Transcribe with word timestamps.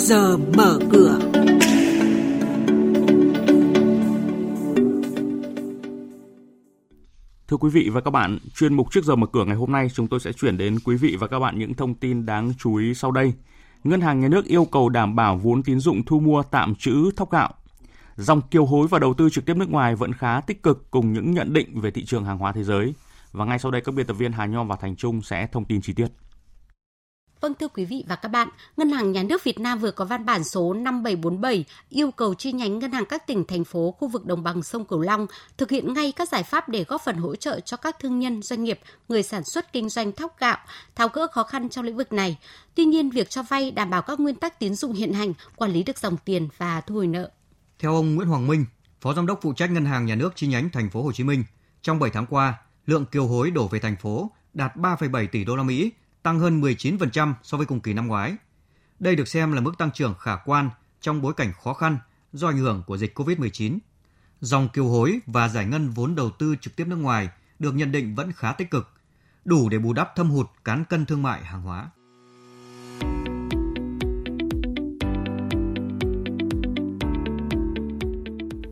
giờ 0.00 0.36
mở 0.36 0.78
cửa. 0.92 1.18
Thưa 7.48 7.56
quý 7.56 7.70
vị 7.70 7.88
và 7.92 8.00
các 8.00 8.10
bạn, 8.10 8.38
chuyên 8.54 8.74
mục 8.74 8.92
trước 8.92 9.04
giờ 9.04 9.16
mở 9.16 9.26
cửa 9.32 9.44
ngày 9.44 9.56
hôm 9.56 9.72
nay 9.72 9.88
chúng 9.94 10.08
tôi 10.08 10.20
sẽ 10.20 10.32
chuyển 10.32 10.56
đến 10.56 10.78
quý 10.84 10.96
vị 10.96 11.16
và 11.20 11.26
các 11.26 11.38
bạn 11.38 11.58
những 11.58 11.74
thông 11.74 11.94
tin 11.94 12.26
đáng 12.26 12.52
chú 12.58 12.74
ý 12.74 12.94
sau 12.94 13.10
đây. 13.10 13.32
Ngân 13.84 14.00
hàng 14.00 14.20
Nhà 14.20 14.28
nước 14.28 14.44
yêu 14.44 14.64
cầu 14.64 14.88
đảm 14.88 15.16
bảo 15.16 15.36
vốn 15.36 15.62
tín 15.62 15.80
dụng 15.80 16.04
thu 16.04 16.20
mua 16.20 16.42
tạm 16.42 16.74
trữ 16.74 17.10
thóc 17.16 17.30
gạo. 17.30 17.54
Dòng 18.16 18.40
kiều 18.40 18.64
hối 18.64 18.88
và 18.88 18.98
đầu 18.98 19.14
tư 19.14 19.30
trực 19.30 19.46
tiếp 19.46 19.56
nước 19.56 19.70
ngoài 19.70 19.96
vẫn 19.96 20.12
khá 20.12 20.40
tích 20.40 20.62
cực 20.62 20.90
cùng 20.90 21.12
những 21.12 21.30
nhận 21.30 21.52
định 21.52 21.80
về 21.80 21.90
thị 21.90 22.04
trường 22.04 22.24
hàng 22.24 22.38
hóa 22.38 22.52
thế 22.52 22.64
giới. 22.64 22.94
Và 23.32 23.44
ngay 23.44 23.58
sau 23.58 23.70
đây 23.70 23.80
các 23.80 23.94
biên 23.94 24.06
tập 24.06 24.14
viên 24.14 24.32
Hà 24.32 24.46
Nho 24.46 24.64
và 24.64 24.76
Thành 24.76 24.96
Trung 24.96 25.22
sẽ 25.22 25.46
thông 25.52 25.64
tin 25.64 25.80
chi 25.80 25.92
tiết. 25.92 26.08
Vâng 27.40 27.54
thưa 27.54 27.68
quý 27.68 27.84
vị 27.84 28.04
và 28.08 28.16
các 28.16 28.28
bạn, 28.28 28.48
Ngân 28.76 28.90
hàng 28.90 29.12
Nhà 29.12 29.22
nước 29.22 29.44
Việt 29.44 29.60
Nam 29.60 29.78
vừa 29.78 29.90
có 29.90 30.04
văn 30.04 30.24
bản 30.24 30.44
số 30.44 30.74
5747 30.74 31.64
yêu 31.88 32.10
cầu 32.10 32.34
chi 32.34 32.52
nhánh 32.52 32.78
ngân 32.78 32.92
hàng 32.92 33.04
các 33.04 33.26
tỉnh, 33.26 33.44
thành 33.44 33.64
phố, 33.64 33.94
khu 33.98 34.08
vực 34.08 34.26
đồng 34.26 34.42
bằng 34.42 34.62
sông 34.62 34.84
Cửu 34.84 35.00
Long 35.00 35.26
thực 35.56 35.70
hiện 35.70 35.94
ngay 35.94 36.12
các 36.12 36.28
giải 36.28 36.42
pháp 36.42 36.68
để 36.68 36.84
góp 36.84 37.02
phần 37.04 37.16
hỗ 37.16 37.36
trợ 37.36 37.60
cho 37.60 37.76
các 37.76 37.96
thương 37.98 38.18
nhân, 38.18 38.42
doanh 38.42 38.64
nghiệp, 38.64 38.80
người 39.08 39.22
sản 39.22 39.44
xuất 39.44 39.72
kinh 39.72 39.88
doanh 39.88 40.12
thóc 40.12 40.36
gạo, 40.38 40.58
tháo 40.94 41.08
gỡ 41.08 41.26
khó 41.26 41.42
khăn 41.42 41.68
trong 41.68 41.84
lĩnh 41.84 41.96
vực 41.96 42.12
này. 42.12 42.38
Tuy 42.74 42.84
nhiên, 42.84 43.10
việc 43.10 43.30
cho 43.30 43.42
vay 43.42 43.70
đảm 43.70 43.90
bảo 43.90 44.02
các 44.02 44.20
nguyên 44.20 44.34
tắc 44.34 44.58
tín 44.58 44.74
dụng 44.74 44.92
hiện 44.92 45.12
hành, 45.12 45.32
quản 45.56 45.70
lý 45.70 45.82
được 45.82 45.98
dòng 45.98 46.16
tiền 46.24 46.48
và 46.58 46.80
thu 46.80 46.94
hồi 46.94 47.06
nợ. 47.06 47.30
Theo 47.78 47.94
ông 47.94 48.14
Nguyễn 48.14 48.28
Hoàng 48.28 48.46
Minh, 48.46 48.64
Phó 49.00 49.14
Giám 49.14 49.26
đốc 49.26 49.38
phụ 49.42 49.52
trách 49.52 49.70
Ngân 49.70 49.84
hàng 49.84 50.06
Nhà 50.06 50.14
nước 50.14 50.32
chi 50.36 50.46
nhánh 50.46 50.70
thành 50.70 50.90
phố 50.90 51.02
Hồ 51.02 51.12
Chí 51.12 51.24
Minh, 51.24 51.44
trong 51.82 51.98
7 51.98 52.10
tháng 52.10 52.26
qua, 52.26 52.54
lượng 52.86 53.06
kiều 53.06 53.26
hối 53.26 53.50
đổ 53.50 53.68
về 53.68 53.78
thành 53.78 53.96
phố 53.96 54.30
đạt 54.54 54.76
3,7 54.76 55.26
tỷ 55.32 55.44
đô 55.44 55.56
la 55.56 55.62
Mỹ, 55.62 55.90
tăng 56.22 56.38
hơn 56.38 56.60
19% 56.60 57.34
so 57.42 57.56
với 57.56 57.66
cùng 57.66 57.80
kỳ 57.80 57.92
năm 57.92 58.06
ngoái. 58.06 58.36
Đây 58.98 59.16
được 59.16 59.28
xem 59.28 59.52
là 59.52 59.60
mức 59.60 59.78
tăng 59.78 59.90
trưởng 59.90 60.14
khả 60.14 60.36
quan 60.36 60.70
trong 61.00 61.22
bối 61.22 61.34
cảnh 61.34 61.52
khó 61.62 61.74
khăn 61.74 61.98
do 62.32 62.48
ảnh 62.48 62.58
hưởng 62.58 62.82
của 62.86 62.96
dịch 62.96 63.18
COVID-19. 63.18 63.78
Dòng 64.40 64.68
kiều 64.68 64.88
hối 64.88 65.20
và 65.26 65.48
giải 65.48 65.66
ngân 65.66 65.90
vốn 65.90 66.14
đầu 66.14 66.30
tư 66.30 66.54
trực 66.60 66.76
tiếp 66.76 66.86
nước 66.86 66.96
ngoài 66.96 67.28
được 67.58 67.72
nhận 67.72 67.92
định 67.92 68.14
vẫn 68.14 68.32
khá 68.32 68.52
tích 68.52 68.70
cực, 68.70 68.90
đủ 69.44 69.68
để 69.68 69.78
bù 69.78 69.92
đắp 69.92 70.16
thâm 70.16 70.30
hụt 70.30 70.46
cán 70.64 70.84
cân 70.84 71.06
thương 71.06 71.22
mại 71.22 71.44
hàng 71.44 71.62
hóa. 71.62 71.90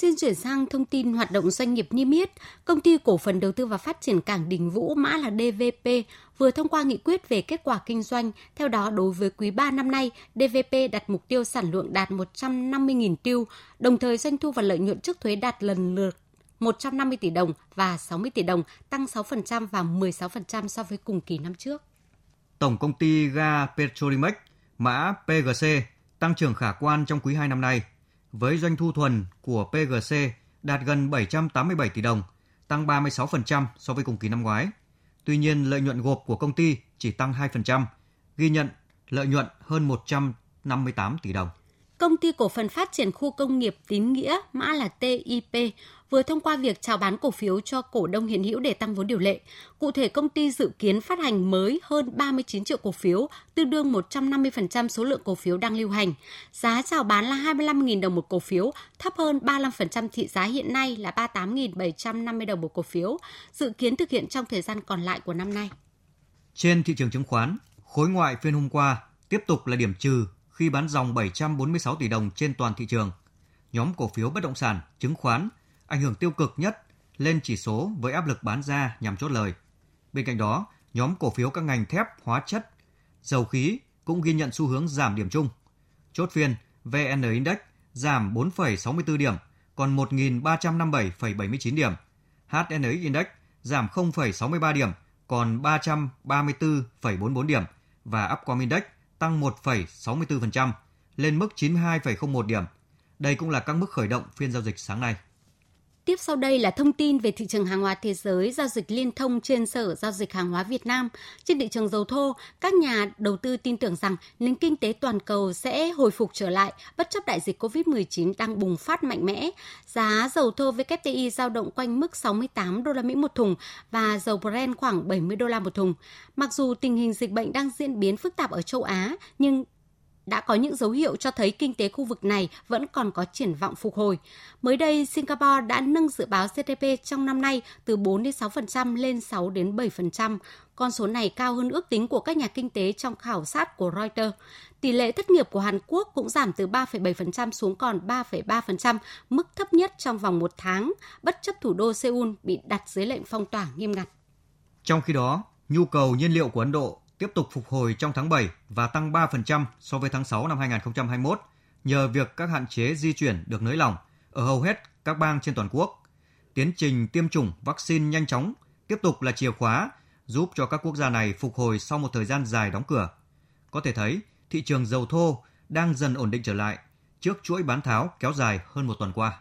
Xin 0.00 0.16
chuyển 0.16 0.34
sang 0.34 0.66
thông 0.66 0.84
tin 0.84 1.12
hoạt 1.12 1.30
động 1.30 1.50
doanh 1.50 1.74
nghiệp 1.74 1.88
niêm 1.90 2.10
yết. 2.10 2.30
Công 2.64 2.80
ty 2.80 2.98
cổ 3.04 3.18
phần 3.18 3.40
đầu 3.40 3.52
tư 3.52 3.66
và 3.66 3.78
phát 3.78 4.00
triển 4.00 4.20
cảng 4.20 4.48
Đình 4.48 4.70
Vũ 4.70 4.94
mã 4.94 5.16
là 5.16 5.30
DVP 5.30 5.90
vừa 6.38 6.50
thông 6.50 6.68
qua 6.68 6.82
nghị 6.82 6.96
quyết 6.96 7.28
về 7.28 7.42
kết 7.42 7.60
quả 7.64 7.80
kinh 7.86 8.02
doanh. 8.02 8.32
Theo 8.56 8.68
đó, 8.68 8.90
đối 8.90 9.12
với 9.12 9.30
quý 9.30 9.50
3 9.50 9.70
năm 9.70 9.90
nay, 9.90 10.10
DVP 10.34 10.92
đặt 10.92 11.10
mục 11.10 11.28
tiêu 11.28 11.44
sản 11.44 11.70
lượng 11.70 11.92
đạt 11.92 12.10
150.000 12.10 13.16
tiêu, 13.16 13.46
đồng 13.78 13.98
thời 13.98 14.18
doanh 14.18 14.38
thu 14.38 14.52
và 14.52 14.62
lợi 14.62 14.78
nhuận 14.78 15.00
trước 15.00 15.20
thuế 15.20 15.36
đạt 15.36 15.62
lần 15.62 15.94
lượt 15.94 16.16
150 16.60 17.16
tỷ 17.16 17.30
đồng 17.30 17.52
và 17.74 17.96
60 17.96 18.30
tỷ 18.30 18.42
đồng, 18.42 18.62
tăng 18.90 19.04
6% 19.04 19.66
và 19.66 19.82
16% 19.82 20.68
so 20.68 20.82
với 20.82 20.98
cùng 20.98 21.20
kỳ 21.20 21.38
năm 21.38 21.54
trước. 21.54 21.82
Tổng 22.58 22.78
công 22.78 22.92
ty 22.92 23.28
ga 23.28 23.66
Petrolimex, 23.66 24.34
mã 24.78 25.14
PGC, 25.24 25.66
tăng 26.18 26.34
trưởng 26.34 26.54
khả 26.54 26.72
quan 26.72 27.04
trong 27.06 27.20
quý 27.20 27.34
2 27.34 27.48
năm 27.48 27.60
nay, 27.60 27.82
với 28.32 28.58
doanh 28.58 28.76
thu 28.76 28.92
thuần 28.92 29.24
của 29.40 29.64
PGC 29.64 30.16
đạt 30.62 30.80
gần 30.86 31.10
787 31.10 31.88
tỷ 31.88 32.02
đồng, 32.02 32.22
tăng 32.68 32.86
36% 32.86 33.64
so 33.78 33.94
với 33.94 34.04
cùng 34.04 34.16
kỳ 34.16 34.28
năm 34.28 34.42
ngoái. 34.42 34.68
Tuy 35.24 35.36
nhiên, 35.36 35.70
lợi 35.70 35.80
nhuận 35.80 36.02
gộp 36.02 36.22
của 36.26 36.36
công 36.36 36.52
ty 36.52 36.76
chỉ 36.98 37.10
tăng 37.10 37.32
2%, 37.32 37.84
ghi 38.36 38.50
nhận 38.50 38.68
lợi 39.08 39.26
nhuận 39.26 39.46
hơn 39.60 39.88
158 39.88 41.16
tỷ 41.22 41.32
đồng. 41.32 41.48
Công 41.98 42.16
ty 42.16 42.32
cổ 42.32 42.48
phần 42.48 42.68
phát 42.68 42.92
triển 42.92 43.12
khu 43.12 43.30
công 43.30 43.58
nghiệp 43.58 43.76
Tín 43.88 44.12
Nghĩa, 44.12 44.38
mã 44.52 44.72
là 44.72 44.88
TIP, 44.88 45.74
vừa 46.10 46.22
thông 46.22 46.40
qua 46.40 46.56
việc 46.56 46.82
chào 46.82 46.96
bán 46.96 47.18
cổ 47.18 47.30
phiếu 47.30 47.60
cho 47.60 47.82
cổ 47.82 48.06
đông 48.06 48.26
hiện 48.26 48.44
hữu 48.44 48.60
để 48.60 48.74
tăng 48.74 48.94
vốn 48.94 49.06
điều 49.06 49.18
lệ. 49.18 49.40
Cụ 49.78 49.90
thể, 49.90 50.08
công 50.08 50.28
ty 50.28 50.50
dự 50.50 50.70
kiến 50.78 51.00
phát 51.00 51.18
hành 51.18 51.50
mới 51.50 51.80
hơn 51.82 52.16
39 52.16 52.64
triệu 52.64 52.76
cổ 52.76 52.92
phiếu, 52.92 53.28
tương 53.54 53.70
đương 53.70 53.92
150% 53.92 54.88
số 54.88 55.04
lượng 55.04 55.20
cổ 55.24 55.34
phiếu 55.34 55.56
đang 55.56 55.76
lưu 55.76 55.90
hành. 55.90 56.14
Giá 56.52 56.82
chào 56.82 57.04
bán 57.04 57.24
là 57.24 57.36
25.000 57.36 58.00
đồng 58.00 58.14
một 58.14 58.28
cổ 58.28 58.38
phiếu, 58.38 58.72
thấp 58.98 59.12
hơn 59.16 59.38
35% 59.38 60.08
thị 60.12 60.26
giá 60.26 60.42
hiện 60.42 60.72
nay 60.72 60.96
là 60.96 61.10
38.750 61.10 62.46
đồng 62.46 62.60
một 62.60 62.74
cổ 62.74 62.82
phiếu, 62.82 63.18
dự 63.52 63.72
kiến 63.78 63.96
thực 63.96 64.10
hiện 64.10 64.26
trong 64.28 64.46
thời 64.46 64.62
gian 64.62 64.80
còn 64.80 65.00
lại 65.02 65.20
của 65.20 65.34
năm 65.34 65.54
nay. 65.54 65.70
Trên 66.54 66.82
thị 66.82 66.94
trường 66.96 67.10
chứng 67.10 67.24
khoán, 67.24 67.56
khối 67.84 68.08
ngoại 68.08 68.36
phiên 68.42 68.54
hôm 68.54 68.68
qua 68.68 69.02
tiếp 69.28 69.44
tục 69.46 69.66
là 69.66 69.76
điểm 69.76 69.94
trừ 69.98 70.26
khi 70.50 70.70
bán 70.70 70.88
dòng 70.88 71.14
746 71.14 71.96
tỷ 71.96 72.08
đồng 72.08 72.30
trên 72.34 72.54
toàn 72.54 72.74
thị 72.76 72.86
trường. 72.86 73.10
Nhóm 73.72 73.92
cổ 73.96 74.10
phiếu 74.14 74.30
bất 74.30 74.42
động 74.42 74.54
sản, 74.54 74.80
chứng 74.98 75.14
khoán 75.14 75.48
ảnh 75.88 76.00
hưởng 76.00 76.14
tiêu 76.14 76.30
cực 76.30 76.54
nhất 76.56 76.82
lên 77.16 77.40
chỉ 77.42 77.56
số 77.56 77.90
với 77.98 78.12
áp 78.12 78.26
lực 78.26 78.42
bán 78.42 78.62
ra 78.62 78.96
nhằm 79.00 79.16
chốt 79.16 79.28
lời. 79.28 79.54
Bên 80.12 80.24
cạnh 80.24 80.38
đó, 80.38 80.66
nhóm 80.94 81.14
cổ 81.16 81.30
phiếu 81.30 81.50
các 81.50 81.64
ngành 81.64 81.84
thép, 81.84 82.06
hóa 82.22 82.42
chất, 82.46 82.70
dầu 83.22 83.44
khí 83.44 83.78
cũng 84.04 84.20
ghi 84.20 84.32
nhận 84.32 84.52
xu 84.52 84.66
hướng 84.66 84.88
giảm 84.88 85.16
điểm 85.16 85.30
chung. 85.30 85.48
Chốt 86.12 86.30
phiên, 86.32 86.54
VN 86.84 87.22
Index 87.22 87.56
giảm 87.92 88.34
4,64 88.34 89.16
điểm, 89.16 89.34
còn 89.74 89.96
1.357,79 89.96 91.74
điểm. 91.74 91.92
HNX 92.48 93.02
Index 93.02 93.26
giảm 93.62 93.88
0,63 93.94 94.72
điểm, 94.72 94.88
còn 95.26 95.62
334,44 95.62 97.46
điểm 97.46 97.62
và 98.04 98.36
Upcom 98.40 98.58
Index 98.58 98.82
tăng 99.18 99.40
1,64% 99.40 100.72
lên 101.16 101.38
mức 101.38 101.48
92,01 101.56 102.42
điểm. 102.42 102.62
Đây 103.18 103.34
cũng 103.34 103.50
là 103.50 103.60
các 103.60 103.76
mức 103.76 103.90
khởi 103.90 104.08
động 104.08 104.22
phiên 104.36 104.52
giao 104.52 104.62
dịch 104.62 104.78
sáng 104.78 105.00
nay. 105.00 105.16
Tiếp 106.08 106.20
sau 106.20 106.36
đây 106.36 106.58
là 106.58 106.70
thông 106.70 106.92
tin 106.92 107.18
về 107.18 107.30
thị 107.30 107.46
trường 107.46 107.66
hàng 107.66 107.80
hóa 107.80 107.94
thế 107.94 108.14
giới 108.14 108.52
giao 108.52 108.68
dịch 108.68 108.90
liên 108.90 109.12
thông 109.12 109.40
trên 109.40 109.66
Sở 109.66 109.94
Giao 109.94 110.12
dịch 110.12 110.32
Hàng 110.32 110.50
hóa 110.50 110.62
Việt 110.62 110.86
Nam. 110.86 111.08
Trên 111.44 111.58
thị 111.58 111.68
trường 111.68 111.88
dầu 111.88 112.04
thô, 112.04 112.36
các 112.60 112.74
nhà 112.74 113.10
đầu 113.18 113.36
tư 113.36 113.56
tin 113.56 113.76
tưởng 113.76 113.96
rằng 113.96 114.16
nền 114.38 114.54
kinh 114.54 114.76
tế 114.76 114.92
toàn 115.00 115.20
cầu 115.20 115.52
sẽ 115.52 115.88
hồi 115.88 116.10
phục 116.10 116.30
trở 116.32 116.50
lại 116.50 116.72
bất 116.96 117.10
chấp 117.10 117.26
đại 117.26 117.40
dịch 117.40 117.62
COVID-19 117.62 118.32
đang 118.38 118.58
bùng 118.58 118.76
phát 118.76 119.04
mạnh 119.04 119.24
mẽ. 119.24 119.50
Giá 119.86 120.28
dầu 120.34 120.50
thô 120.50 120.72
WTI 120.72 121.30
giao 121.30 121.48
động 121.48 121.70
quanh 121.70 122.00
mức 122.00 122.16
68 122.16 122.82
đô 122.82 122.92
la 122.92 123.02
Mỹ 123.02 123.14
một 123.14 123.34
thùng 123.34 123.54
và 123.90 124.18
dầu 124.18 124.36
Brent 124.36 124.76
khoảng 124.76 125.08
70 125.08 125.36
đô 125.36 125.46
la 125.46 125.60
một 125.60 125.74
thùng. 125.74 125.94
Mặc 126.36 126.54
dù 126.54 126.74
tình 126.74 126.96
hình 126.96 127.12
dịch 127.12 127.30
bệnh 127.30 127.52
đang 127.52 127.70
diễn 127.78 128.00
biến 128.00 128.16
phức 128.16 128.36
tạp 128.36 128.50
ở 128.50 128.62
châu 128.62 128.82
Á, 128.82 129.16
nhưng 129.38 129.64
đã 130.28 130.40
có 130.40 130.54
những 130.54 130.76
dấu 130.76 130.90
hiệu 130.90 131.16
cho 131.16 131.30
thấy 131.30 131.50
kinh 131.50 131.74
tế 131.74 131.88
khu 131.88 132.04
vực 132.04 132.24
này 132.24 132.48
vẫn 132.68 132.86
còn 132.92 133.10
có 133.10 133.24
triển 133.32 133.54
vọng 133.54 133.74
phục 133.74 133.94
hồi. 133.94 134.18
Mới 134.62 134.76
đây, 134.76 135.06
Singapore 135.06 135.60
đã 135.66 135.80
nâng 135.80 136.08
dự 136.08 136.26
báo 136.26 136.46
GDP 136.56 137.04
trong 137.04 137.26
năm 137.26 137.40
nay 137.40 137.62
từ 137.84 137.96
4 137.96 138.22
đến 138.22 138.32
6% 138.38 138.96
lên 138.96 139.20
6 139.20 139.50
đến 139.50 139.76
7%. 139.76 140.38
Con 140.76 140.90
số 140.90 141.06
này 141.06 141.28
cao 141.28 141.54
hơn 141.54 141.70
ước 141.70 141.88
tính 141.88 142.08
của 142.08 142.20
các 142.20 142.36
nhà 142.36 142.46
kinh 142.46 142.70
tế 142.70 142.92
trong 142.92 143.16
khảo 143.16 143.44
sát 143.44 143.76
của 143.76 143.90
Reuters. 143.96 144.36
Tỷ 144.80 144.92
lệ 144.92 145.12
thất 145.12 145.30
nghiệp 145.30 145.48
của 145.50 145.60
Hàn 145.60 145.78
Quốc 145.86 146.10
cũng 146.14 146.28
giảm 146.28 146.52
từ 146.52 146.66
3,7% 146.66 147.50
xuống 147.50 147.76
còn 147.76 148.00
3,3%, 148.06 148.98
mức 149.30 149.56
thấp 149.56 149.72
nhất 149.72 149.94
trong 149.98 150.18
vòng 150.18 150.38
một 150.38 150.52
tháng, 150.56 150.92
bất 151.22 151.38
chấp 151.42 151.60
thủ 151.60 151.72
đô 151.72 151.92
Seoul 151.92 152.30
bị 152.42 152.58
đặt 152.64 152.82
dưới 152.86 153.06
lệnh 153.06 153.24
phong 153.24 153.46
tỏa 153.46 153.66
nghiêm 153.76 153.92
ngặt. 153.92 154.08
Trong 154.82 155.02
khi 155.02 155.12
đó, 155.12 155.42
nhu 155.68 155.84
cầu 155.84 156.14
nhiên 156.14 156.32
liệu 156.32 156.48
của 156.48 156.60
Ấn 156.60 156.72
Độ 156.72 157.00
tiếp 157.18 157.30
tục 157.34 157.48
phục 157.52 157.68
hồi 157.68 157.94
trong 157.98 158.12
tháng 158.12 158.28
7 158.28 158.48
và 158.68 158.86
tăng 158.86 159.12
3% 159.12 159.64
so 159.80 159.98
với 159.98 160.10
tháng 160.10 160.24
6 160.24 160.48
năm 160.48 160.58
2021 160.58 161.40
nhờ 161.84 162.08
việc 162.08 162.36
các 162.36 162.46
hạn 162.46 162.66
chế 162.66 162.94
di 162.94 163.12
chuyển 163.12 163.44
được 163.46 163.62
nới 163.62 163.76
lỏng 163.76 163.96
ở 164.32 164.44
hầu 164.44 164.62
hết 164.62 164.82
các 165.04 165.18
bang 165.18 165.40
trên 165.40 165.54
toàn 165.54 165.68
quốc. 165.72 166.02
Tiến 166.54 166.72
trình 166.76 167.08
tiêm 167.08 167.28
chủng 167.28 167.52
vaccine 167.62 168.04
nhanh 168.04 168.26
chóng 168.26 168.52
tiếp 168.86 168.98
tục 169.02 169.22
là 169.22 169.32
chìa 169.32 169.50
khóa 169.50 169.90
giúp 170.26 170.50
cho 170.54 170.66
các 170.66 170.80
quốc 170.82 170.96
gia 170.96 171.10
này 171.10 171.34
phục 171.38 171.54
hồi 171.54 171.78
sau 171.78 171.98
một 171.98 172.08
thời 172.12 172.24
gian 172.24 172.46
dài 172.46 172.70
đóng 172.70 172.82
cửa. 172.86 173.08
Có 173.70 173.80
thể 173.80 173.92
thấy, 173.92 174.20
thị 174.50 174.62
trường 174.62 174.86
dầu 174.86 175.06
thô 175.06 175.44
đang 175.68 175.94
dần 175.94 176.14
ổn 176.14 176.30
định 176.30 176.42
trở 176.42 176.54
lại 176.54 176.78
trước 177.20 177.38
chuỗi 177.42 177.62
bán 177.62 177.82
tháo 177.82 178.10
kéo 178.20 178.32
dài 178.32 178.60
hơn 178.66 178.86
một 178.86 178.94
tuần 178.98 179.12
qua. 179.12 179.38